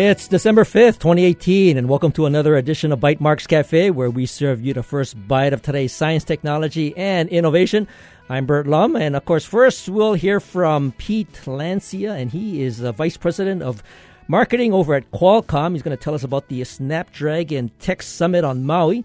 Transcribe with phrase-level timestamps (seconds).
[0.00, 4.64] It's December 5th, 2018, and welcome to another edition of Bytemarks Cafe, where we serve
[4.64, 7.88] you the first bite of today's science, technology, and innovation.
[8.28, 12.78] I'm Burt Lum, and of course, first we'll hear from Pete Lancia, and he is
[12.78, 13.82] the Vice President of
[14.28, 15.72] Marketing over at Qualcomm.
[15.72, 19.04] He's going to tell us about the Snapdragon Tech Summit on Maui.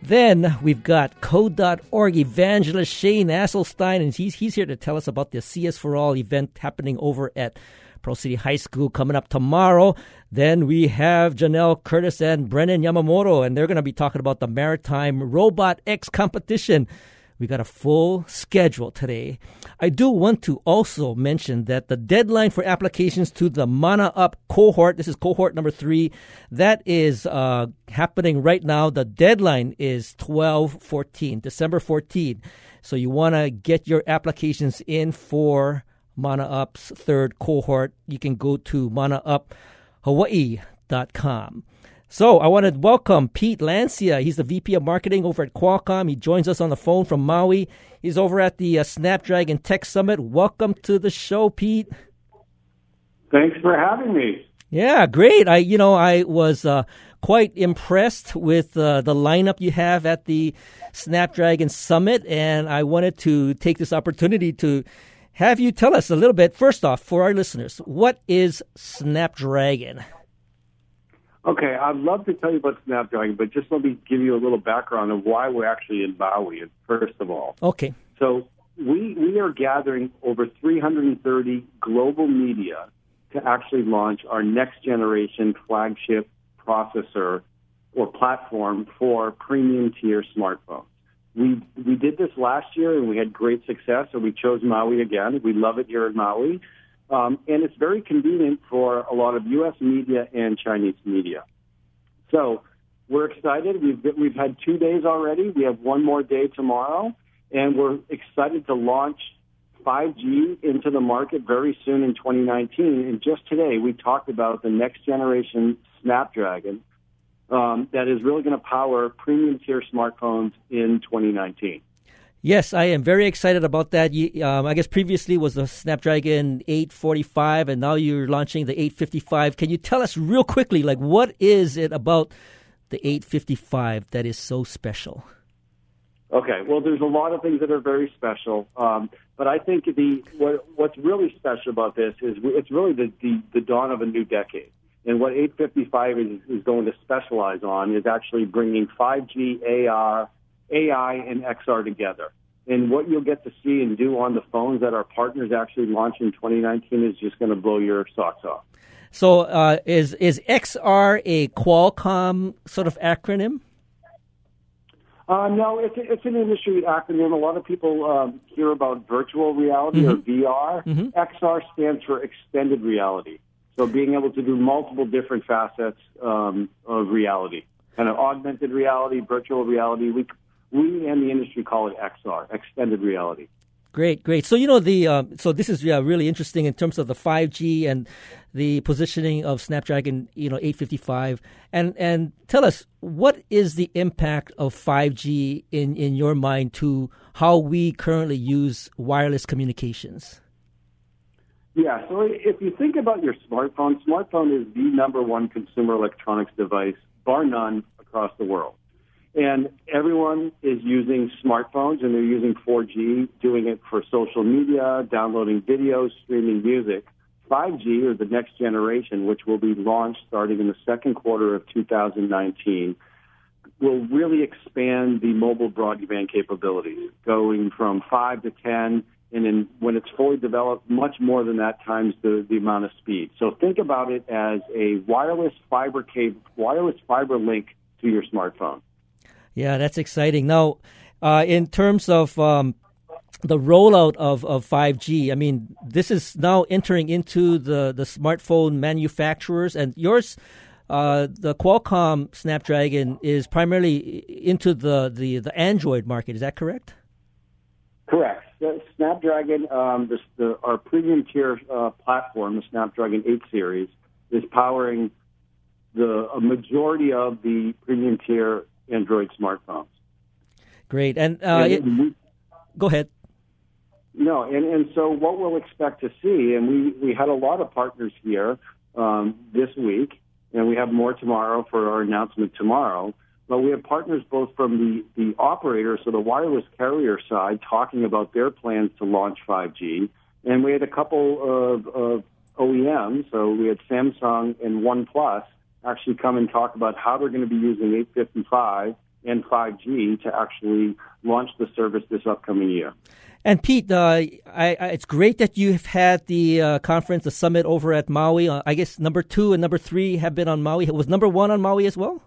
[0.00, 5.32] Then we've got Code.org evangelist Shane Asselstein, and he's, he's here to tell us about
[5.32, 7.58] the CS for All event happening over at
[8.02, 9.94] Pearl City High School coming up tomorrow.
[10.32, 14.40] Then we have Janelle Curtis and Brennan Yamamoto, and they're going to be talking about
[14.40, 16.88] the Maritime RobotX competition.
[17.38, 19.38] We got a full schedule today.
[19.78, 24.36] I do want to also mention that the deadline for applications to the Mana Up
[24.48, 26.10] cohort, this is cohort number three,
[26.50, 28.88] that is uh, happening right now.
[28.88, 32.40] The deadline is 12 14, December 14.
[32.80, 35.84] So you want to get your applications in for
[36.16, 38.90] Mana Up's third cohort, you can go to
[40.04, 41.64] manauphawaii.com.
[42.08, 44.20] So I want to welcome Pete Lancia.
[44.20, 46.10] He's the VP of Marketing over at Qualcomm.
[46.10, 47.68] He joins us on the phone from Maui.
[48.02, 50.20] He's over at the uh, Snapdragon Tech Summit.
[50.20, 51.88] Welcome to the show, Pete.
[53.30, 54.46] Thanks for having me.
[54.68, 55.48] Yeah, great.
[55.48, 56.82] I, you know, I was uh,
[57.22, 60.52] quite impressed with uh, the lineup you have at the
[60.92, 64.84] Snapdragon Summit, and I wanted to take this opportunity to
[65.34, 70.04] have you tell us a little bit, first off, for our listeners, what is Snapdragon?
[71.44, 74.40] Okay, I'd love to tell you about Snapdragon, but just let me give you a
[74.40, 77.56] little background of why we're actually in Maui, first of all.
[77.62, 77.94] Okay.
[78.18, 78.46] So
[78.78, 82.88] we, we are gathering over 330 global media
[83.32, 86.28] to actually launch our next generation flagship
[86.64, 87.42] processor
[87.94, 90.84] or platform for premium tier smartphones.
[91.34, 95.00] We we did this last year and we had great success, so we chose Maui
[95.00, 95.40] again.
[95.42, 96.60] We love it here in Maui,
[97.10, 99.74] um, and it's very convenient for a lot of U.S.
[99.80, 101.44] media and Chinese media.
[102.30, 102.62] So
[103.08, 103.82] we're excited.
[103.82, 105.50] We've we've had two days already.
[105.50, 107.14] We have one more day tomorrow,
[107.50, 109.20] and we're excited to launch
[109.84, 112.84] 5G into the market very soon in 2019.
[112.84, 116.82] And just today, we talked about the next generation Snapdragon
[117.50, 121.82] um, that is really going to power premium tier smartphones in 2019.
[122.44, 124.12] Yes, I am very excited about that.
[124.12, 129.56] You, um, I guess previously was the Snapdragon 845, and now you're launching the 855.
[129.56, 132.32] Can you tell us real quickly, like what is it about
[132.88, 135.22] the 855 that is so special?
[136.32, 139.84] Okay, well, there's a lot of things that are very special, um, but I think
[139.84, 144.00] the what, what's really special about this is it's really the, the, the dawn of
[144.00, 144.72] a new decade.
[145.04, 150.30] And what 855 is, is going to specialize on is actually bringing 5G, AR,
[150.70, 152.32] AI, and XR together.
[152.68, 155.86] And what you'll get to see and do on the phones that our partners actually
[155.86, 158.62] launch in 2019 is just going to blow your socks off.
[159.10, 163.60] So, uh, is is XR a Qualcomm sort of acronym?
[165.28, 167.32] Uh, no, it's, it's an industry acronym.
[167.32, 170.10] A lot of people um, hear about virtual reality mm-hmm.
[170.10, 170.84] or VR.
[170.84, 171.18] Mm-hmm.
[171.18, 173.38] XR stands for extended reality.
[173.76, 177.64] So being able to do multiple different facets um, of reality,
[177.96, 180.10] kind of augmented reality, virtual reality.
[180.10, 180.26] We
[180.70, 183.48] we and the industry call it XR, extended reality.
[183.92, 184.46] Great, great.
[184.46, 187.14] So you know the um, so this is yeah, really interesting in terms of the
[187.14, 188.08] 5G and
[188.54, 191.42] the positioning of Snapdragon, you know, 855.
[191.74, 197.10] And and tell us what is the impact of 5G in in your mind to
[197.34, 200.40] how we currently use wireless communications?
[201.74, 206.52] Yeah, so if you think about your smartphone, smartphone is the number one consumer electronics
[206.56, 208.74] device, bar none, across the world.
[209.34, 215.62] And everyone is using smartphones and they're using 4G, doing it for social media, downloading
[215.62, 217.06] videos, streaming music.
[217.50, 221.66] 5G, or the next generation, which will be launched starting in the second quarter of
[221.68, 222.96] 2019,
[223.80, 229.96] will really expand the mobile broadband capabilities, going from 5 to 10 and then when
[229.96, 233.30] it's fully developed, much more than that times the, the amount of speed.
[233.38, 237.68] So think about it as a wireless fiber cable, wireless fiber link
[238.02, 238.82] to your smartphone.
[239.54, 240.46] Yeah, that's exciting.
[240.46, 240.78] Now,
[241.22, 242.74] uh, in terms of um,
[243.42, 248.74] the rollout of, of 5G, I mean, this is now entering into the, the smartphone
[248.74, 250.36] manufacturers, and yours,
[250.90, 256.34] uh, the Qualcomm Snapdragon, is primarily into the, the, the Android market.
[256.34, 256.94] Is that correct?
[258.06, 258.44] Correct.
[258.62, 263.88] The Snapdragon, um, this, the, our premium tier uh, platform, the Snapdragon 8 series,
[264.30, 265.10] is powering
[265.96, 269.88] the a majority of the premium tier Android smartphones.
[270.88, 271.18] Great.
[271.18, 272.14] And, uh, and it, we,
[272.78, 273.08] go ahead.
[274.14, 277.60] No, and, and so what we'll expect to see, and we, we had a lot
[277.60, 278.60] of partners here
[278.94, 280.20] um, this week,
[280.52, 283.12] and we have more tomorrow for our announcement tomorrow.
[283.48, 288.04] But we have partners both from the, the operator, so the wireless carrier side, talking
[288.04, 290.08] about their plans to launch 5G.
[290.44, 292.24] And we had a couple of, of
[292.58, 295.44] OEMs, so we had Samsung and OnePlus
[295.84, 298.94] actually come and talk about how they're going to be using 855
[299.24, 302.92] and 5G to actually launch the service this upcoming year.
[303.44, 307.66] And Pete, uh, I, I, it's great that you've had the uh, conference, the summit
[307.66, 308.48] over at Maui.
[308.48, 310.86] Uh, I guess number two and number three have been on Maui.
[310.86, 312.22] Was number one on Maui as well?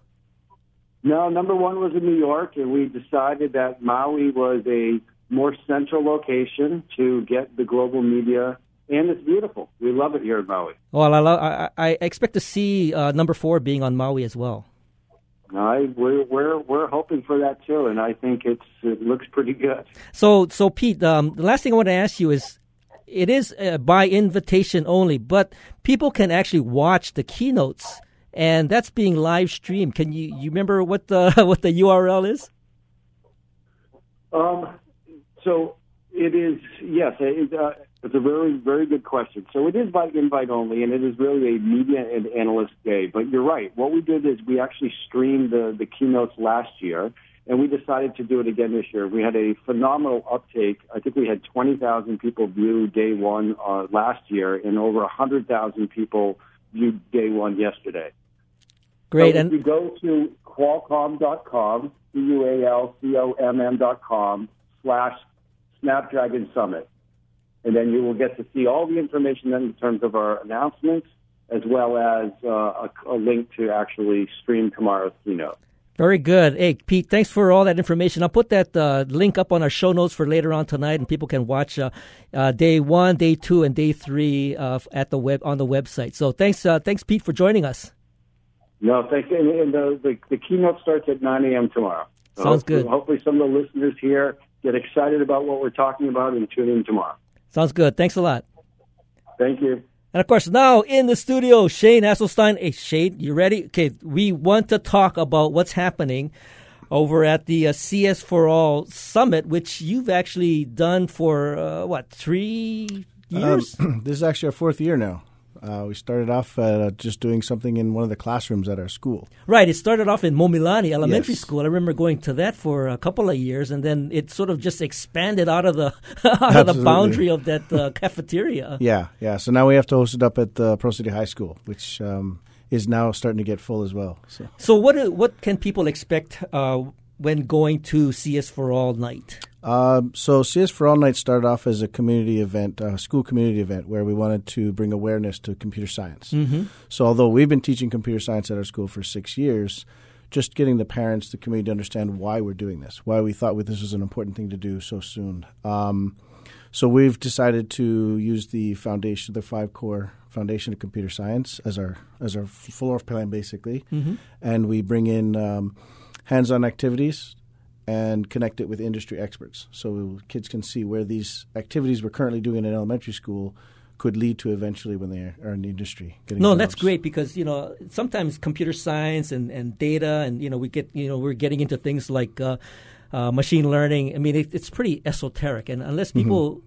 [1.06, 5.00] No, number one was in New York, and we decided that Maui was a
[5.32, 8.58] more central location to get the global media,
[8.88, 9.70] and it's beautiful.
[9.78, 10.74] We love it here in Maui.
[10.90, 14.34] Well, I, lo- I, I expect to see uh, number four being on Maui as
[14.34, 14.66] well.
[15.54, 19.52] I we're we're we're hoping for that too, and I think it's it looks pretty
[19.52, 19.84] good.
[20.12, 22.58] So so Pete, um, the last thing I want to ask you is,
[23.06, 25.52] it is uh, by invitation only, but
[25.84, 28.00] people can actually watch the keynotes
[28.36, 29.94] and that's being live streamed.
[29.94, 32.50] Can you you remember what the what the URL is?
[34.32, 34.78] Um,
[35.42, 35.76] so
[36.12, 37.14] it is yes.
[37.18, 37.70] It, uh,
[38.02, 39.46] it's a very very good question.
[39.52, 43.06] So it is by invite only, and it is really a media and analyst day.
[43.06, 43.72] But you're right.
[43.74, 47.12] What we did is we actually streamed the the keynotes last year.
[47.48, 49.06] And we decided to do it again this year.
[49.06, 50.80] We had a phenomenal uptake.
[50.92, 55.86] I think we had 20,000 people view day one uh, last year, and over 100,000
[55.86, 56.40] people
[56.72, 58.10] viewed day one yesterday.
[59.10, 59.34] Great.
[59.34, 64.48] So and if you go to qualcomm.com, C-U-A-L-C-O-M-M dot com
[64.82, 65.18] slash
[65.80, 66.88] Snapdragon Summit.
[67.64, 71.08] And then you will get to see all the information in terms of our announcements,
[71.50, 75.58] as well as uh, a, a link to actually stream tomorrow's keynote.
[75.96, 76.56] Very good.
[76.56, 78.22] Hey, Pete, thanks for all that information.
[78.22, 81.08] I'll put that uh, link up on our show notes for later on tonight, and
[81.08, 81.90] people can watch uh,
[82.34, 86.14] uh, day one, day two, and day three uh, at the web on the website.
[86.14, 87.92] So thanks, uh, thanks, Pete, for joining us.
[88.80, 89.38] No, thank you.
[89.38, 91.70] And, and the, the, the keynote starts at 9 a.m.
[91.70, 92.06] tomorrow.
[92.36, 92.90] So Sounds hopefully, good.
[92.90, 96.68] Hopefully, some of the listeners here get excited about what we're talking about and tune
[96.68, 97.14] in tomorrow.
[97.50, 97.96] Sounds good.
[97.96, 98.44] Thanks a lot.
[99.38, 99.82] Thank you.
[100.12, 102.58] And of course, now in the studio, Shane Asselstein.
[102.58, 103.66] Hey, Shane, you ready?
[103.66, 106.32] Okay, we want to talk about what's happening
[106.90, 112.10] over at the uh, CS for All Summit, which you've actually done for uh, what
[112.10, 113.76] three years?
[113.78, 115.22] Um, this is actually our fourth year now.
[115.62, 118.88] Uh, we started off uh, just doing something in one of the classrooms at our
[118.88, 119.28] school.
[119.46, 119.68] right.
[119.68, 121.40] It started off in Momilani Elementary Yes.
[121.40, 121.60] School.
[121.60, 124.58] I remember going to that for a couple of years, and then it sort of
[124.60, 125.94] just expanded out of the
[126.24, 128.76] out of the boundary of that uh, cafeteria.
[128.80, 129.36] Yeah, yeah.
[129.38, 132.00] So now we have to host it up at uh, Pearl City High School, which
[132.00, 134.18] um, is now starting to get full as well.
[134.28, 136.82] So So, what what can people expect uh,
[137.18, 139.45] when going to CS for All night?
[139.62, 143.60] Um, so CS for All Night started off as a community event, a school community
[143.60, 146.30] event, where we wanted to bring awareness to computer science.
[146.32, 146.64] Mm-hmm.
[146.88, 149.84] So although we've been teaching computer science at our school for six years,
[150.30, 153.56] just getting the parents, the community to understand why we're doing this, why we thought
[153.66, 155.46] this was an important thing to do so soon.
[155.64, 156.16] Um,
[156.70, 161.78] so we've decided to use the foundation, the five core foundation of computer science as
[161.78, 164.16] our as our floor plan, basically, Mm-hmm.
[164.42, 165.74] and we bring in um,
[166.24, 167.34] hands-on activities
[167.86, 172.40] and connect it with industry experts, so kids can see where these activities we're currently
[172.40, 173.54] doing in elementary school
[173.98, 176.18] could lead to eventually when they are in the industry.
[176.26, 176.58] Getting No, jobs.
[176.58, 180.68] that's great because you know sometimes computer science and, and data and you know we
[180.68, 182.56] get you know we're getting into things like uh,
[183.12, 184.14] uh, machine learning.
[184.14, 186.20] I mean it, it's pretty esoteric, and unless Mm-hmm.
[186.24, 186.60] people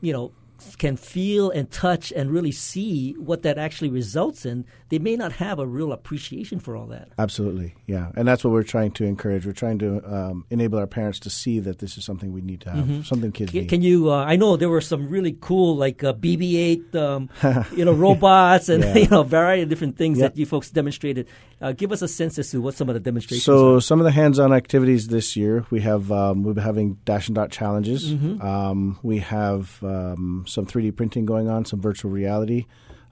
[0.00, 0.32] you know
[0.78, 5.32] can feel and touch and really see what that actually results in, they may not
[5.32, 7.08] have a real appreciation for all that.
[7.18, 9.46] Absolutely, yeah, and that's what we're trying to encourage.
[9.46, 12.60] We're trying to um, enable our parents to see that this is something we need
[12.62, 13.68] to have, something kids Can, need.
[13.68, 14.10] can you?
[14.12, 17.30] Uh, I know there were some really cool, like uh, BB-8, um,
[17.76, 18.94] you know, robots, and Yeah.
[19.02, 20.28] you know, a variety of different things Yeah.
[20.28, 21.26] that you folks demonstrated.
[21.60, 23.44] Uh, give us a sense as to what some of the demonstrations.
[23.44, 23.80] So are.
[23.80, 27.34] some of the hands-on activities this year, we have um, we'll be having dash and
[27.36, 28.12] dot challenges.
[28.12, 32.66] Um, we have um, some 3D printing going on, some virtual reality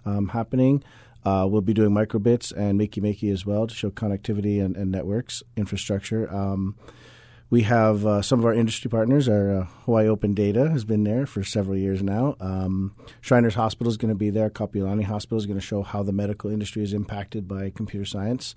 [0.05, 0.83] um, happening.
[1.25, 4.91] Uh, we'll be doing microbits and Makey Makey as well to show connectivity and, and
[4.91, 6.33] networks infrastructure.
[6.35, 6.77] Um,
[7.51, 9.29] we have uh, some of our industry partners.
[9.29, 12.37] Our uh, Hawaii Open Data has been there for several years now.
[12.41, 14.49] Um, Shriners Hospital is going to be there.
[14.51, 18.55] Kapiolani Hospital is going to show how the medical industry is impacted by computer science.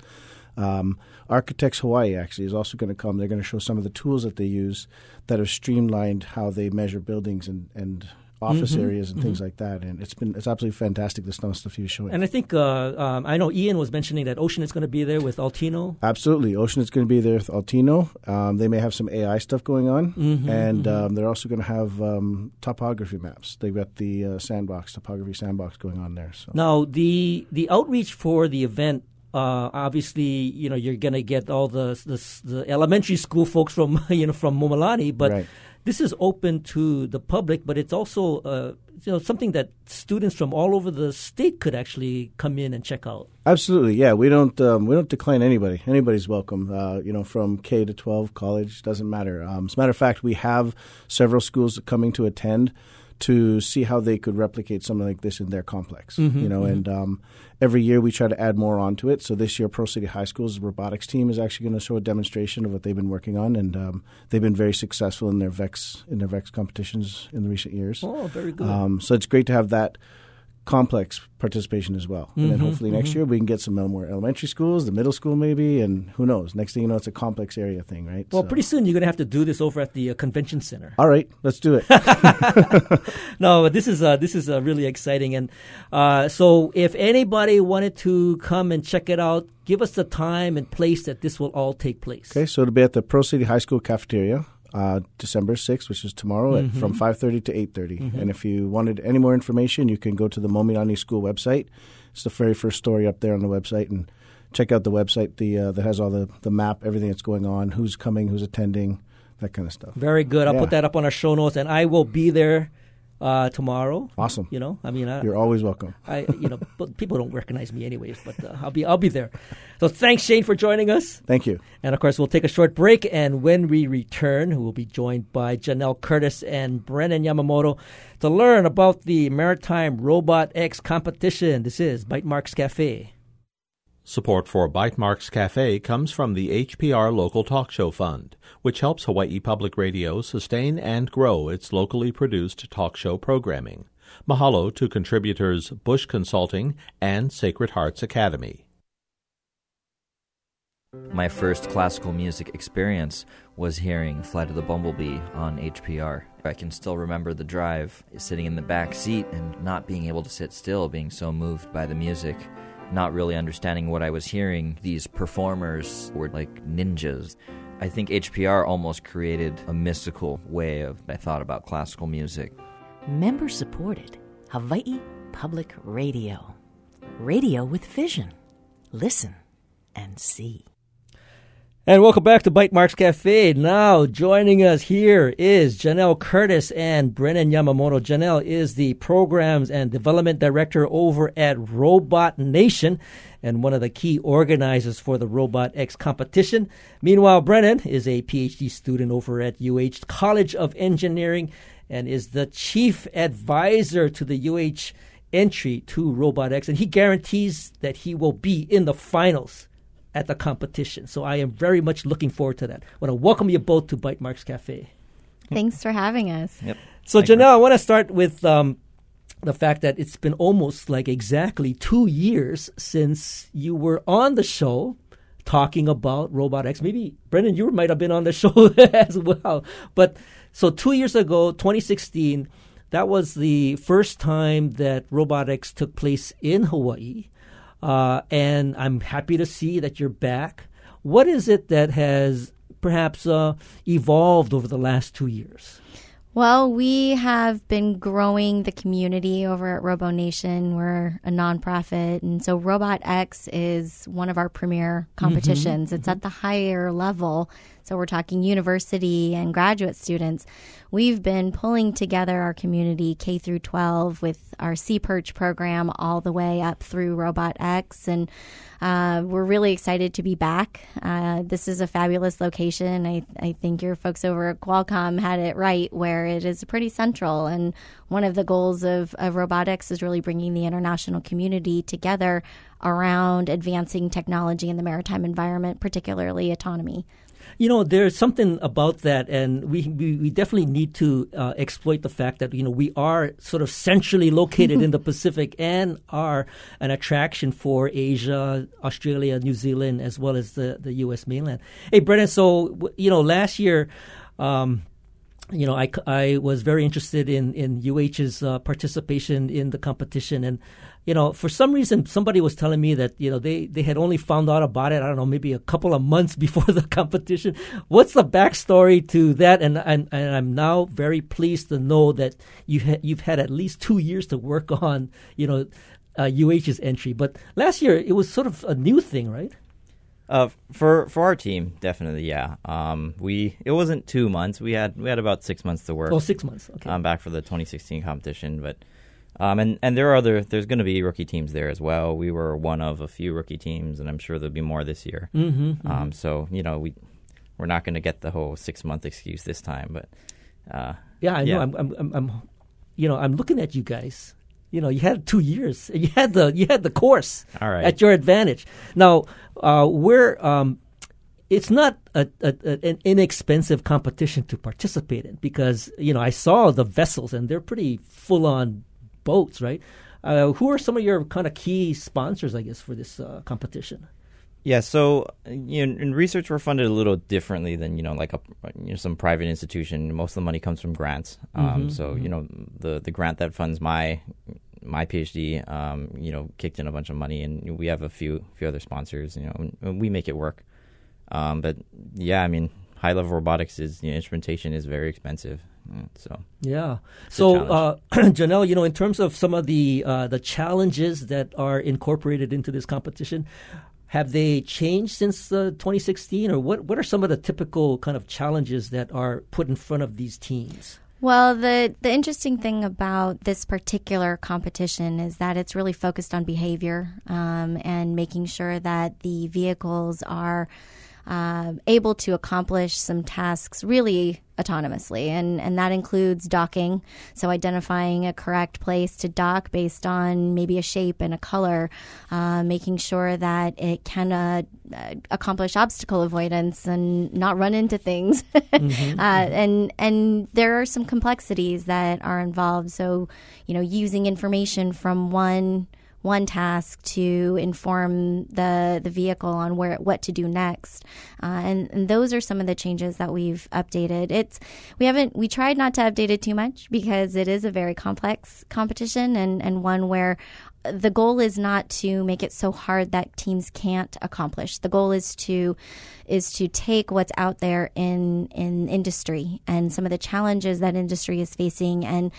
[0.55, 3.17] Um, Architects Hawaii actually is also going to come.
[3.17, 4.87] They're going to show some of the tools that they use
[5.25, 8.07] that have streamlined how they measure buildings and, and
[8.43, 9.83] office areas and things like that.
[9.83, 11.25] And it's been it's absolutely fantastic.
[11.25, 12.13] The stuff was showing.
[12.13, 14.87] And I think uh, um, I know Ian was mentioning that Ocean is going to
[14.87, 15.95] be there with Altino.
[16.01, 16.55] Absolutely.
[16.55, 18.09] Ocean is going to be there with Altino.
[18.27, 20.13] Um, they may have some AI stuff going on.
[20.13, 23.57] Mm-hmm, and Um, they're also going to have um, topography maps.
[23.59, 26.31] They've got the uh, sandbox, topography sandbox going on there.
[26.33, 31.23] So Now the the outreach for the event uh, obviously, you know, you're going to
[31.23, 35.47] get all the, the, the elementary school folks from you know from Momilani, but Right.
[35.83, 37.65] This is open to the public.
[37.65, 38.73] But it's also uh,
[39.03, 42.83] you know something that students from all over the state could actually come in and
[42.83, 43.29] check out.
[43.45, 44.13] Absolutely, yeah.
[44.13, 45.81] We don't um, we don't decline anybody.
[45.87, 46.71] Anybody's welcome.
[46.71, 49.43] Uh, you know, from K to twelve, college doesn't matter.
[49.43, 50.75] Um, as a matter of fact, we have
[51.07, 52.71] several schools coming to attend
[53.23, 56.17] to see how they could replicate something like this in their complex.
[56.17, 57.21] you know, and um,
[57.61, 59.21] every year we try to add more onto it.
[59.21, 62.01] So this year, Pearl City High School's robotics team is actually going to show a
[62.01, 65.49] demonstration of what they've been working on, and um, they've been very successful in their
[65.49, 68.03] VEX in their VEX competitions in the recent years.
[68.03, 68.67] Oh, very good.
[68.67, 69.97] Um, so it's great to have that
[70.65, 72.31] complex participation as well.
[72.37, 75.11] And then Mm-hmm, hopefully next year we can get some more elementary schools, the middle
[75.11, 76.55] school maybe, and who knows?
[76.55, 78.25] Next thing you know, it's a complex area thing, right?
[78.31, 80.13] well, So- pretty soon you're going to have to do this over at the uh,
[80.13, 80.93] convention center.
[80.97, 81.85] All right, let's do it.
[83.39, 85.49] No, but this is uh, this is uh, really exciting, and
[85.91, 90.55] uh, so if anybody wanted to come and check it out, give us the time
[90.55, 92.31] and place that this will all take place.
[92.31, 94.45] okay, so it'll be at the Pearl City High School cafeteria.
[94.73, 98.19] Uh, December 6th, which is tomorrow, at, from 5.30 to 8.30.
[98.19, 101.67] And if you wanted any more information, you can go to the Momilani School website.
[102.11, 103.91] It's the very first story up there on the website.
[103.91, 104.11] And
[104.51, 107.45] check out the website the uh, that has all the, the map, everything that's going
[107.45, 108.99] on, who's coming, who's attending,
[109.41, 109.93] that kind of stuff.
[109.93, 110.47] Very good.
[110.47, 110.59] I'll Yeah.
[110.61, 112.71] put that up on our show notes, and I will be there
[113.23, 114.09] uh, tomorrow.
[114.17, 114.47] Awesome.
[114.51, 115.95] You know, I mean, I, You're always welcome.
[116.05, 119.07] I you know, but people don't recognize me anyways, but uh, I'll be I'll be
[119.07, 119.31] there.
[119.79, 121.21] So thanks, Shane, for joining us.
[121.25, 121.59] Thank you.
[121.81, 123.07] And of course, we'll take a short break.
[123.11, 127.77] And when we return, we'll be joined by Janelle Curtis and Brennan Yamamoto
[128.19, 131.63] to learn about the Maritime RobotX competition.
[131.63, 133.13] This is Bytemarks Cafe.
[134.05, 139.39] Support for Bytemarks Cafe comes from the HPR Local Talk Show Fund, which helps Hawaii
[139.39, 143.85] Public Radio sustain and grow its locally produced talk show programming.
[144.27, 148.65] Mahalo to contributors Bush Consulting and Sacred Hearts Academy.
[151.13, 156.23] My first classical music experience was hearing Flight of the Bumblebee on HPR.
[156.43, 160.23] I can still remember the drive, sitting in the back seat and not being able
[160.23, 162.35] to sit still, being so moved by the music,
[162.93, 164.77] not really understanding what I was hearing.
[164.81, 167.35] These performers were like ninjas.
[167.81, 172.53] I think HPR almost created a mystical way of I thought about classical music.
[173.07, 174.17] Member supported
[174.49, 174.99] Hawaii
[175.31, 176.53] Public Radio.
[177.19, 178.31] Radio with vision.
[178.91, 179.35] Listen
[179.95, 180.65] and see.
[181.85, 183.51] And welcome back to Bytemarks Cafe.
[183.51, 187.99] Now joining us here is Janelle Curtis and Brennan Yamamoto.
[187.99, 192.99] Janelle is the Programs and Development Director over at RoboNation
[193.43, 196.69] and one of the key organizers for the RobotX competition.
[197.01, 201.51] Meanwhile, Brennan is a PhD student over at UH College of Engineering
[201.89, 204.93] and is the chief advisor to the UH
[205.33, 206.69] entry to RobotX.
[206.69, 209.67] And he guarantees that he will be in the finals
[210.13, 211.07] at the competition.
[211.07, 212.83] So I am very much looking forward to that.
[212.83, 214.89] I want to welcome you both to Bytemarks Cafe.
[215.51, 216.61] Thanks for having us.
[216.63, 216.77] Yep.
[217.05, 217.35] So Thank you.
[217.35, 218.77] Janelle, I want to start with um,
[219.41, 224.43] the fact that it's been almost like exactly two years since you were on the
[224.43, 224.97] show
[225.45, 226.81] talking about RobotX.
[226.81, 229.63] Maybe Brennan, you might have been on the show as well.
[229.95, 230.17] But
[230.51, 232.47] so two years ago, 2016,
[232.91, 237.25] that was the first time that RobotX took place in Hawaii.
[237.83, 240.67] Uh, and I'm happy to see that you're back.
[241.01, 245.81] What is it that has perhaps uh, evolved over the last two years?
[246.33, 250.75] Well, we have been growing the community over at RoboNation.
[250.75, 255.91] We're a nonprofit, and so RobotX is one of our premier competitions.
[255.93, 257.51] It's at the higher level,
[257.83, 260.45] so we're talking university and graduate students.
[260.91, 266.31] We've been pulling together our community K through 12 with our SeaPerch program all the
[266.31, 268.29] way up through RobotX, and
[268.83, 270.81] uh, we're really excited to be back.
[271.01, 273.05] Uh, this is a fabulous location.
[273.05, 276.89] I, I think your folks over at Qualcomm had it right, where it is pretty
[276.89, 277.47] central.
[277.47, 277.73] And
[278.09, 282.43] one of the goals of, of robotics is really bringing the international community together
[282.83, 287.05] around advancing technology in the maritime environment, particularly autonomy.
[287.57, 292.01] You know, there's something about that, and we we, we definitely need to uh, exploit
[292.01, 295.99] the fact that you know we are sort of centrally located in the Pacific and
[296.09, 296.45] are
[296.79, 301.27] an attraction for Asia, Australia, New Zealand, as well as the the U.S.
[301.27, 301.59] mainland.
[301.91, 303.89] Hey, Brennan, so you know, last year.
[304.39, 304.83] Um,
[305.51, 310.43] you know, I, I was very interested in in UH's uh, participation in the competition,
[310.43, 310.57] and
[311.05, 313.97] you know, for some reason, somebody was telling me that you know they they had
[313.97, 315.01] only found out about it.
[315.01, 317.55] I don't know, maybe a couple of months before the competition.
[317.87, 319.61] What's the backstory to that?
[319.61, 323.49] And and, and I'm now very pleased to know that you ha- you've had at
[323.49, 325.65] least two years to work on you know
[326.17, 327.13] uh, UH's entry.
[327.13, 329.53] But last year it was sort of a new thing, right?
[330.29, 332.55] Uh, for for our team, definitely, yeah.
[332.63, 334.61] Um, we it wasn't two months.
[334.61, 336.13] We had we had about six months to work.
[336.13, 336.69] Oh, six months.
[336.75, 336.89] Okay.
[336.89, 338.77] Um, back for the 2016 competition, but
[339.39, 342.15] um, and and there are other there's going to be rookie teams there as well.
[342.15, 345.05] We were one of a few rookie teams, and I'm sure there'll be more this
[345.05, 345.29] year.
[345.33, 345.91] Mm-hmm, mm-hmm.
[345.91, 346.93] Um, so you know we
[347.57, 350.09] we're not going to get the whole six month excuse this time, but
[350.69, 351.61] uh, yeah, I know.
[351.61, 352.41] I'm, I'm, I'm, I'm,
[352.95, 354.35] you know, I'm looking at you guys.
[354.71, 355.89] You know, you had two years.
[355.93, 357.83] You had the you had the course right.
[357.83, 358.65] at your advantage.
[358.95, 359.25] Now,
[359.61, 360.79] uh, we're um,
[361.49, 366.29] it's not a, a, a, an inexpensive competition to participate in because you know I
[366.31, 368.83] saw the vessels and they're pretty full on
[369.23, 369.81] boats, right?
[370.23, 373.41] Uh, who are some of your kind of key sponsors, I guess, for this uh,
[373.45, 374.07] competition?
[374.63, 378.31] Yeah, so you know, in research we're funded a little differently than you know like
[378.31, 378.39] a
[378.79, 380.13] you know some private institution.
[380.15, 381.37] Most of the money comes from grants.
[381.53, 382.47] Um, Mm-hmm, so you know
[382.79, 384.21] the the grant that funds my
[384.81, 388.09] my PhD, um, you know, kicked in a bunch of money, and we have a
[388.09, 389.35] few few other sponsors.
[389.35, 390.63] You know, and we make it work.
[391.31, 391.77] Um, but
[392.15, 395.61] yeah, I mean, high level robotics is you know, instrumentation is very expensive.
[395.91, 396.97] Mm, So Yeah.
[397.29, 401.53] So, uh, Janelle, you know, in terms of some of the uh, the challenges that
[401.57, 403.45] are incorporated into this competition,
[404.07, 406.85] have they changed since uh, 2016, or what?
[406.85, 410.17] What are some of the typical kind of challenges that are put in front of
[410.17, 410.99] these teams?
[411.19, 416.43] Well, the the interesting thing about this particular competition is that it's really focused on
[416.43, 420.67] behavior um, and making sure that the vehicles are
[421.25, 427.01] uh, able to accomplish some tasks really autonomously, and and that includes docking.
[427.33, 431.89] So identifying a correct place to dock based on maybe a shape and a color,
[432.29, 434.63] uh, making sure that it can uh,
[434.93, 438.43] uh, accomplish obstacle avoidance and not run into things.
[438.53, 442.91] uh, and and there are some complexities that are involved.
[442.91, 443.29] So
[443.65, 445.87] you know, using information from one
[446.23, 451.05] one task to inform the the vehicle on where what to do next,
[451.43, 454.31] uh, and, and those are some of the changes that we've updated.
[454.31, 454.59] It's
[454.99, 457.93] we haven't we tried not to update it too much because it is a very
[457.93, 460.37] complex competition and and one where
[460.83, 464.79] the goal is not to make it so hard that teams can't accomplish.
[464.79, 465.75] The goal is to
[466.25, 470.95] is to take what's out there in in industry and some of the challenges that
[470.95, 472.31] industry is facing and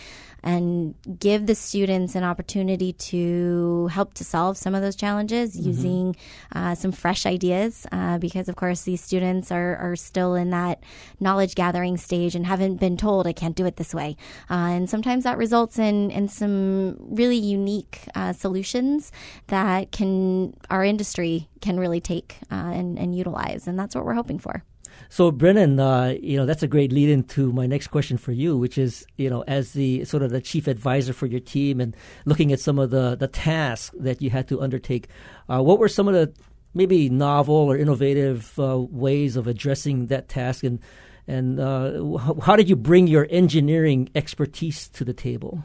[0.44, 6.14] and give the students an opportunity to help to solve some of those challenges using
[6.54, 10.84] uh, some fresh ideas uh, because of course these students are, are still in that
[11.18, 14.16] knowledge gathering stage and haven't been told I can't do it this way
[14.50, 19.10] uh, and sometimes that results in in some really unique uh, solutions
[19.46, 24.14] that can our industry can really take uh, and, and utilize and that's what we're
[24.14, 24.62] hoping for.
[25.08, 28.56] So, Brennan, uh, you know that's a great lead into my next question for you,
[28.56, 31.96] which is, you know, as the sort of the chief advisor for your team and
[32.24, 35.08] looking at some of the the tasks that you had to undertake,
[35.48, 36.32] uh, what were some of the
[36.74, 40.80] maybe novel or innovative uh, ways of addressing that task, and
[41.26, 45.64] and uh, how did you bring your engineering expertise to the table?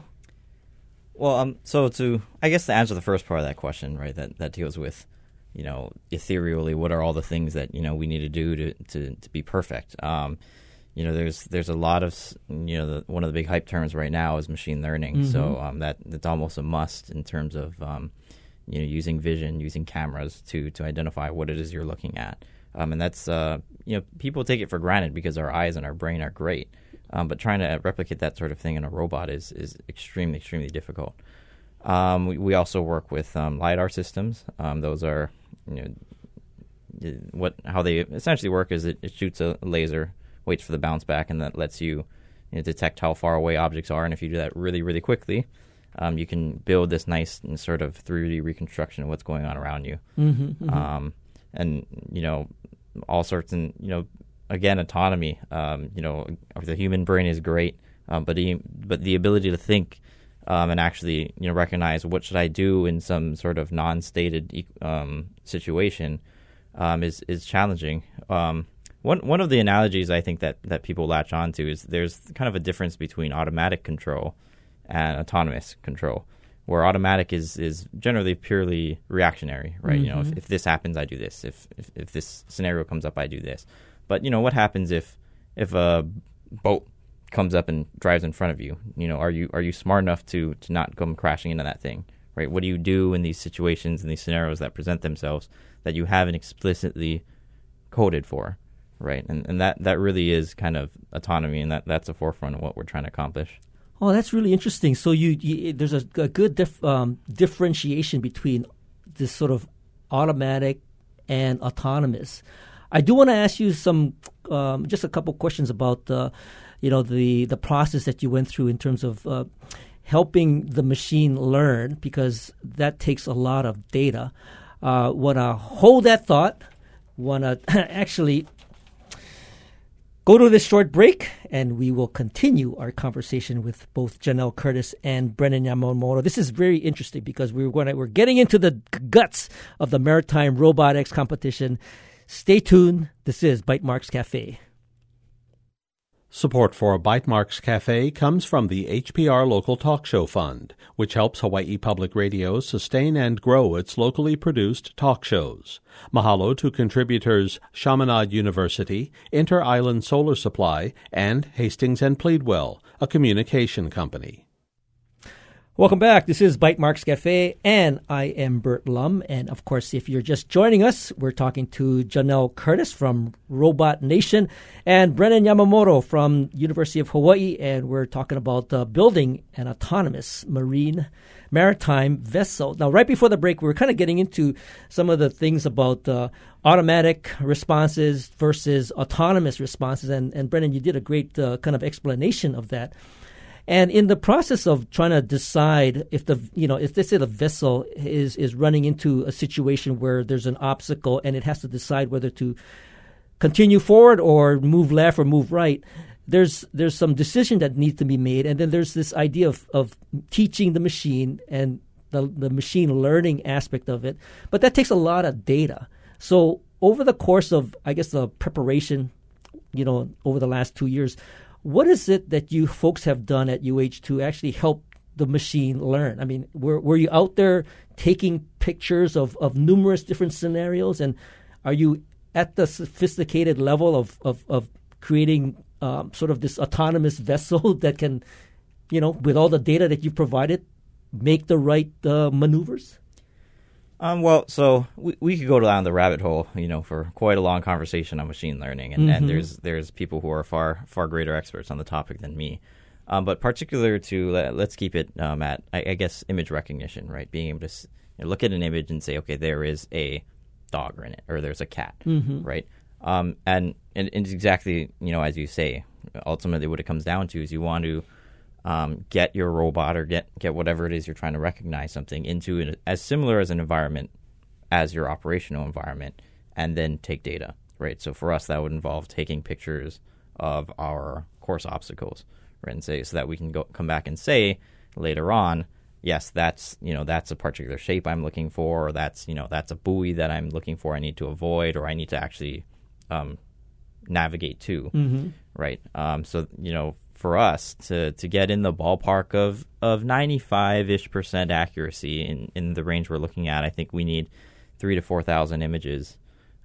[1.14, 4.14] Well, um, so to I guess to answer the first part of that question, right,
[4.14, 5.06] that that deals with,
[5.54, 8.56] you know, ethereally, what are all the things that you know we need to do
[8.56, 9.96] to to, to be perfect?
[10.02, 10.38] Um,
[10.94, 12.16] you know, there's there's a lot of
[12.48, 15.24] you know the, one of the big hype terms right now is machine learning.
[15.24, 18.10] So um, that that's almost a must in terms of um,
[18.66, 22.44] you know using vision, using cameras to to identify what it is you're looking at.
[22.74, 25.84] Um, and that's uh, you know people take it for granted because our eyes and
[25.86, 26.68] our brain are great.
[27.12, 30.38] Um, but trying to replicate that sort of thing in a robot is, is extremely,
[30.38, 31.14] extremely difficult.
[31.84, 34.44] Um, we, we also work with um, lidar systems.
[34.58, 35.30] Um, those are,
[35.66, 35.82] you
[37.02, 40.12] know, what how they essentially work is it, it shoots a laser,
[40.44, 42.04] waits for the bounce back, and that lets you,
[42.50, 44.04] you know, detect how far away objects are.
[44.04, 45.46] And if you do that really, really quickly,
[45.98, 49.56] um, you can build this nice and sort of 3D reconstruction of what's going on
[49.56, 49.98] around you.
[50.18, 51.12] Mm-hmm, Um,
[51.54, 52.48] and you know,
[53.08, 54.06] all sorts and you know,
[54.48, 55.38] again, autonomy.
[55.50, 56.26] Um, you know,
[56.60, 60.00] the human brain is great, um, but the but the ability to think
[60.46, 64.66] um, and actually you know recognize what should I do in some sort of non-stated
[64.82, 66.20] um, situation
[66.74, 68.02] um, is is challenging.
[68.28, 68.66] Um,
[69.02, 72.48] one one of the analogies I think that that people latch onto is there's kind
[72.48, 74.34] of a difference between automatic control
[74.86, 76.26] and autonomous control.
[76.66, 79.98] Where automatic is, is generally purely reactionary, right?
[79.98, 81.42] You know, if, if this happens, I do this.
[81.42, 83.66] If, if if this scenario comes up, I do this.
[84.06, 85.16] But you know, what happens if
[85.56, 86.06] if a
[86.52, 86.86] boat
[87.30, 88.76] comes up and drives in front of you?
[88.96, 91.80] You know, are you are you smart enough to to not come crashing into that
[91.80, 92.04] thing?
[92.34, 92.50] Right?
[92.50, 95.48] What do you do in these situations and these scenarios that present themselves
[95.82, 97.24] that you haven't explicitly
[97.90, 98.58] coded for?
[98.98, 99.24] Right?
[99.28, 102.60] And and that that really is kind of autonomy, and that that's the forefront of
[102.60, 103.60] what we're trying to accomplish.
[104.02, 104.94] Oh, that's really interesting.
[104.94, 108.64] So you, you there's a, a good dif- um, differentiation between
[109.06, 109.68] this sort of
[110.10, 110.80] automatic
[111.28, 112.42] and autonomous.
[112.90, 114.14] I do want to ask you some,
[114.50, 116.32] um, just a couple questions about the,
[116.80, 119.44] you know, the the process that you went through in terms of uh,
[120.04, 124.32] helping the machine learn because that takes a lot of data.
[124.82, 126.62] Uh, want to hold that thought.
[127.16, 128.46] Want to actually
[130.24, 134.94] go to this short break, and we will continue our conversation with both Janelle Curtis
[135.04, 136.22] and Brennan Yamamoto.
[136.22, 138.72] This is very interesting because we're going to, we're getting into the
[139.10, 141.78] guts of the Maritime Robotics competition.
[142.26, 143.10] Stay tuned.
[143.24, 144.60] This is Bytemarks Cafe.
[146.32, 151.76] Support for Bytemarks Cafe comes from the HPR Local Talk Show Fund, which helps Hawaii
[151.76, 155.80] Public Radio sustain and grow its locally produced talk shows.
[156.14, 163.90] Mahalo to contributors Chaminade University, Inter Island Solar Supply, and Hastings and Pleadwell, a communication
[163.90, 164.46] company.
[165.80, 166.26] Welcome back.
[166.26, 169.22] This is Bytemarks Cafe, and I am Burt Lum.
[169.30, 174.50] And of course, if you're just joining us, we're talking to Janelle Curtis from RoboNation
[174.84, 180.44] and Brennan Yamamoto from University of Hawaii, and we're talking about uh, building an autonomous
[180.46, 181.06] marine
[181.50, 182.74] maritime vessel.
[182.78, 184.54] Now, right before the break, we were kind of getting into
[184.90, 186.28] some of the things about uh,
[186.62, 191.82] automatic responses versus autonomous responses, and, and Brennan, you did a great uh, kind of
[191.82, 192.92] explanation of that.
[193.70, 197.18] And in the process of trying to decide if the you know if they say
[197.18, 201.60] the vessel is is running into a situation where there's an obstacle and it has
[201.60, 202.56] to decide whether to
[203.38, 205.84] continue forward or move left or move right,
[206.26, 209.68] there's there's some decision that needs to be made, and then there's this idea of
[209.72, 209.96] of
[210.30, 211.78] teaching the machine and
[212.10, 214.16] the the machine learning aspect of it,
[214.50, 215.86] but that takes a lot of data.
[216.18, 219.12] So over the course of I guess the preparation,
[219.72, 221.16] you know, over the last two years
[221.62, 224.84] what is it that you folks have done at UH to actually help
[225.16, 226.20] the machine learn?
[226.20, 227.64] I mean, were, were you out there
[227.96, 231.00] taking pictures of, of numerous different scenarios?
[231.00, 231.14] And
[231.64, 232.02] are you
[232.34, 234.68] at the sophisticated level of, of, of
[235.00, 238.22] creating um, sort of this autonomous vessel that can,
[238.90, 240.64] you know, with all the data that you provided,
[241.12, 242.98] make the right uh, maneuvers?
[244.02, 247.36] Um, well, so we, we could go down the rabbit hole, you know, for quite
[247.36, 249.12] a long conversation on machine learning, and, Mm-hmm.
[249.12, 252.60] and there's there's people who are far far greater experts on the topic than me.
[253.08, 257.08] Um, but particular to let, us keep it um, at I, I guess image recognition,
[257.08, 257.30] right?
[257.30, 257.86] Being able to s-
[258.18, 260.24] you know, look at an image and say, okay, there is a
[260.70, 262.42] dog in it, or there's a cat, Mm-hmm.
[262.42, 262.66] right?
[263.02, 265.84] Um, and, and and it's exactly you know as you say,
[266.24, 268.02] ultimately what it comes down to is you want to
[268.64, 272.24] um, get your robot or get get whatever it is you're trying to recognize something
[272.24, 274.10] into an, as similar as an environment
[274.70, 276.22] as your operational environment,
[276.56, 277.54] and then take data.
[277.78, 278.00] Right.
[278.00, 280.00] So for us, that would involve taking pictures
[280.36, 282.24] of our course obstacles,
[282.64, 284.58] right, and say so that we can go come back and say
[284.96, 285.64] later on,
[286.02, 289.46] yes, that's you know that's a particular shape I'm looking for, or that's you know
[289.50, 290.94] that's a buoy that I'm looking for.
[290.94, 292.64] I need to avoid, or I need to actually
[293.10, 293.38] um,
[294.08, 294.90] navigate to,
[295.56, 295.80] right?
[295.94, 300.88] Um, so you know, for us to to get in the ballpark of of 95
[300.88, 304.30] ish percent accuracy in in the range we're looking at, I think we need
[304.78, 306.16] three to four thousand images.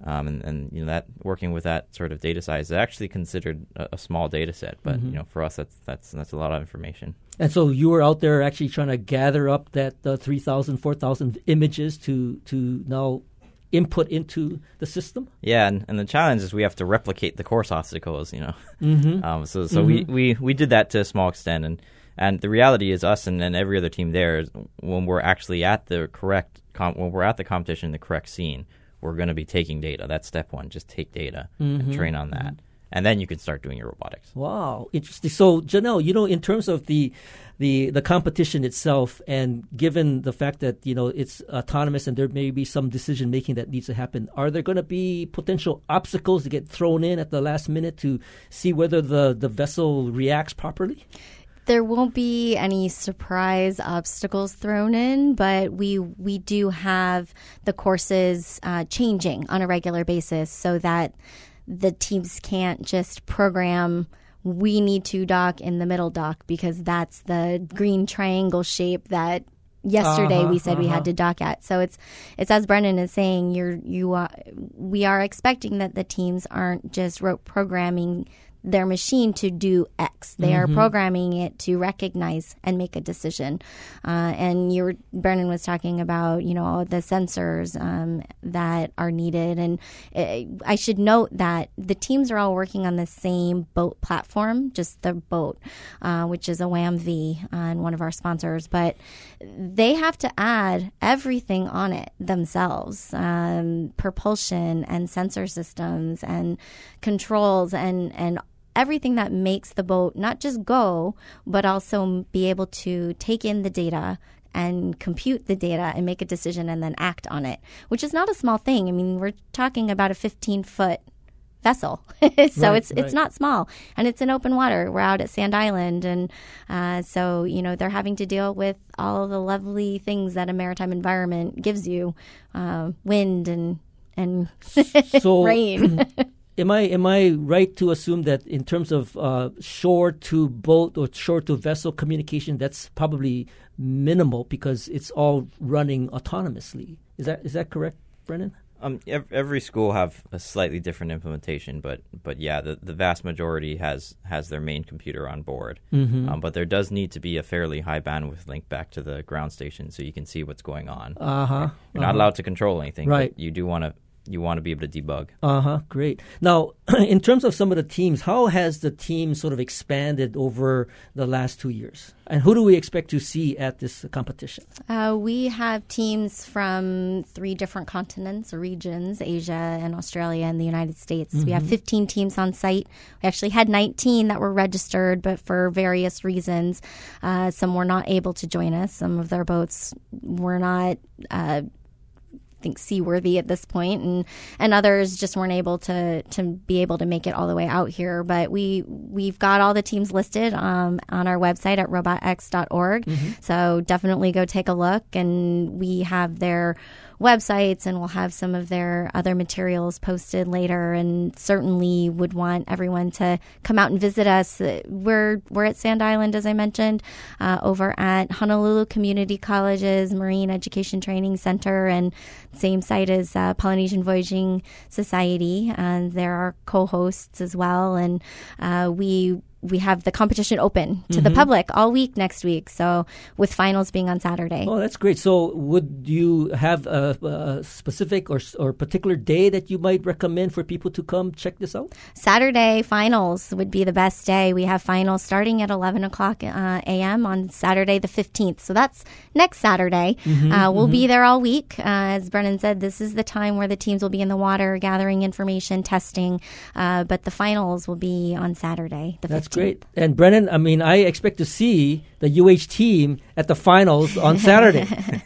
[0.04, 3.10] Um, and, and you know that working with that sort of data size is actually
[3.10, 6.38] considered a, a small data set, but you know for us that's that's that's a
[6.38, 7.16] lot of information.
[7.38, 11.38] And so you were out there actually trying to gather up that uh, 3,000, 4,000
[11.48, 13.24] images to, to now
[13.72, 15.30] input into the system?
[15.42, 18.54] Yeah, and, and the challenge is we have to replicate the course obstacles, you know.
[18.82, 19.24] Mm-hmm.
[19.24, 21.82] Um, so so we, we, we did that to a small extent, and,
[22.18, 24.50] and the reality is us and, and every other team there is
[24.80, 28.66] when we're actually at the correct com- when we're at the competition, the correct scene,
[29.02, 30.06] we're going to be taking data.
[30.08, 30.70] That's step one.
[30.70, 32.56] Just take data and train on that,
[32.92, 34.32] and then you can start doing your robotics.
[34.36, 35.30] Wow, interesting.
[35.30, 37.12] So, Janelle, you know, in terms of the
[37.58, 42.28] the the competition itself, and given the fact that you know it's autonomous and there
[42.28, 45.82] may be some decision making that needs to happen, are there going to be potential
[45.90, 48.20] obstacles to get thrown in at the last minute to
[48.50, 51.06] see whether the the vessel reacts properly?
[51.66, 58.60] There won't be any surprise obstacles thrown in, but we we do have the courses
[58.62, 61.16] uh, changing on a regular basis so that
[61.68, 64.08] the teams can't just program.
[64.44, 69.44] We need to dock in the middle dock because that's the green triangle shape that
[69.84, 70.96] yesterday Uh-huh, we said we uh-huh.
[70.96, 71.64] had to dock at.
[71.64, 71.98] So it's
[72.38, 73.52] it's as Brennan is saying.
[73.52, 74.30] You're you are
[74.76, 78.28] we are expecting that the teams aren't just rote programming
[78.66, 80.34] their machine to do X.
[80.36, 83.62] They are programming it to recognize and make a decision.
[84.04, 88.92] Uh, and you were, Brennan was talking about, you know, all the sensors um, that
[88.98, 89.60] are needed.
[89.60, 89.80] And
[90.16, 94.72] uh, I should note that the teams are all working on the same boat platform,
[94.72, 95.60] just the boat,
[96.02, 98.68] uh, which is a WAM-V uh, and one of our sponsors.
[98.68, 98.98] But
[99.40, 106.58] they have to add everything on it themselves um, propulsion and sensor systems and
[107.02, 108.40] controls and, and
[108.76, 113.62] everything that makes the boat not just go, but also be able to take in
[113.64, 114.18] the data
[114.54, 117.60] and compute the data and make a decision and then act on it,
[117.90, 118.88] which is not a small thing.
[118.88, 121.02] I mean, we're talking about a 15 foot
[121.62, 122.92] vessel, so Right, it's right.
[122.92, 124.92] it's not small, and it's in open water.
[124.92, 126.32] We're out at Sand Island, and
[126.70, 130.54] uh, so you know they're having to deal with all the lovely things that a
[130.54, 132.14] maritime environment gives you,
[132.54, 133.80] uh, wind and
[134.16, 134.48] and
[135.20, 136.06] So rain.
[136.58, 140.98] Am I am I right to assume that in terms of uh, shore to boat
[140.98, 146.98] or shore to vessel communication, that's probably minimal because it's all running autonomously?
[147.18, 148.54] Is that is that correct, Brennan?
[148.82, 149.00] Um,
[149.32, 154.16] every school have a slightly different implementation, but but yeah, the, the vast majority has
[154.24, 155.80] has their main computer on board.
[155.92, 156.30] Mm-hmm.
[156.30, 159.24] Um, but there does need to be a fairly high bandwidth link back to the
[159.24, 161.18] ground station so you can see what's going on.
[161.18, 161.70] Uh huh.
[161.94, 163.32] You're not allowed to control anything, Right.
[163.34, 163.94] But you do want to
[164.28, 165.28] you want to be able to debug.
[165.44, 165.80] Uh huh.
[165.90, 166.22] Great.
[166.42, 170.36] Now, in terms of some of the teams, how has the team sort of expanded
[170.36, 172.14] over the last two years?
[172.28, 174.66] And who do we expect to see at this competition?
[174.90, 180.66] Uh, we have teams from three different continents or regions Asia and Australia and the
[180.66, 181.34] United States.
[181.36, 182.88] We have 15 teams on site.
[183.22, 186.82] We actually had 19 that were registered, but for various reasons,
[187.22, 188.92] uh, some were not able to join us.
[188.92, 190.98] Some of their boats were not.
[191.30, 191.64] Uh,
[192.66, 194.26] think seaworthy at this point and
[194.58, 197.68] and others just weren't able to to be able to make it all the way
[197.68, 198.24] out here.
[198.24, 203.06] But we we've got all the teams listed um, on our website at robotx.org
[203.42, 206.76] so definitely go take a look and we have their
[207.26, 212.64] websites and we'll have some of their other materials posted later and certainly would want
[212.68, 214.62] everyone to come out and visit us.
[214.88, 217.02] We're we're at sand island as i mentioned
[217.40, 222.14] uh, over at honolulu community college's marine education training center and
[222.54, 225.74] same site as uh, polynesian voyaging society.
[225.76, 227.96] And there are co-hosts as well.
[227.96, 228.24] And
[228.60, 233.06] uh, we we have the competition open to the public all week next week so
[233.38, 235.18] with finals being on saturday Oh, that's great.
[235.18, 240.54] So, would you have a, a specific or, or particular day that you might recommend
[240.54, 241.92] for people to come check this out?
[242.14, 244.54] Saturday finals would be the best day.
[244.54, 247.26] We have finals starting at 11 o'clock uh, a.m.
[247.26, 248.60] on Saturday the 15th.
[248.60, 250.18] So that's next Saturday.
[250.52, 251.76] uh, we'll be there all week.
[251.80, 254.38] Uh, as Brennan said, this is the time where the teams will be in the
[254.38, 256.42] water gathering information, testing.
[256.76, 259.55] Uh, but the finals will be on Saturday the 15th.
[259.56, 259.86] That's great.
[259.96, 264.38] And Brennan, I mean, I expect to see the UH team at the finals on
[264.38, 264.86] Saturday.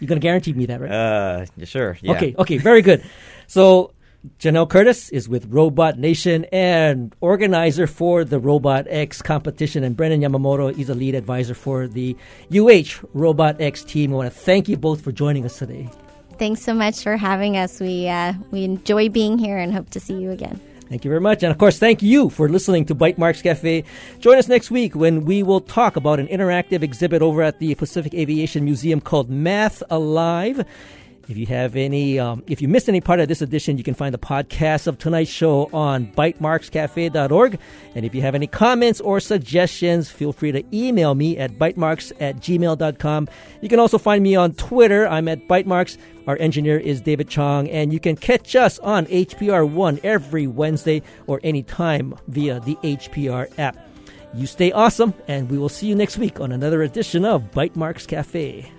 [0.00, 0.90] You're going to guarantee me that, right?
[0.90, 1.98] Uh, sure.
[2.00, 2.12] Yeah.
[2.12, 3.04] Okay, okay, very good.
[3.48, 3.92] So
[4.38, 10.88] Janelle Curtis is with RoboNation and organizer for the RobotX competition, and Brennan Yamamoto is
[10.88, 12.16] a lead advisor for the
[12.50, 14.12] UH RobotX team.
[14.12, 15.88] I want to thank you both for joining us today.
[16.38, 17.80] Thanks so much for having us.
[17.80, 20.60] We, uh, we enjoy being here and hope to see you again.
[20.88, 21.42] Thank you very much.
[21.42, 23.84] And of course, thank you for listening to Bytemarks Cafe.
[24.20, 27.74] Join us next week when we will talk about an interactive exhibit over at the
[27.74, 30.64] Pacific Aviation Museum called Math Alive.
[31.28, 33.92] If you have any, um, if you missed any part of this edition, you can
[33.92, 37.58] find the podcast of tonight's show on bytemarkscafe.org.
[37.94, 42.12] And if you have any comments or suggestions, feel free to email me at bitemarks
[42.18, 43.28] at gmail.com.
[43.60, 45.06] You can also find me on Twitter.
[45.06, 45.98] I'm at bitemarks.
[46.26, 51.02] Our engineer is David Chong, and you can catch us on HPR One every Wednesday
[51.26, 53.76] or anytime via the HPR app.
[54.32, 58.06] You stay awesome, and we will see you next week on another edition of Bytemarks
[58.06, 58.70] Cafe.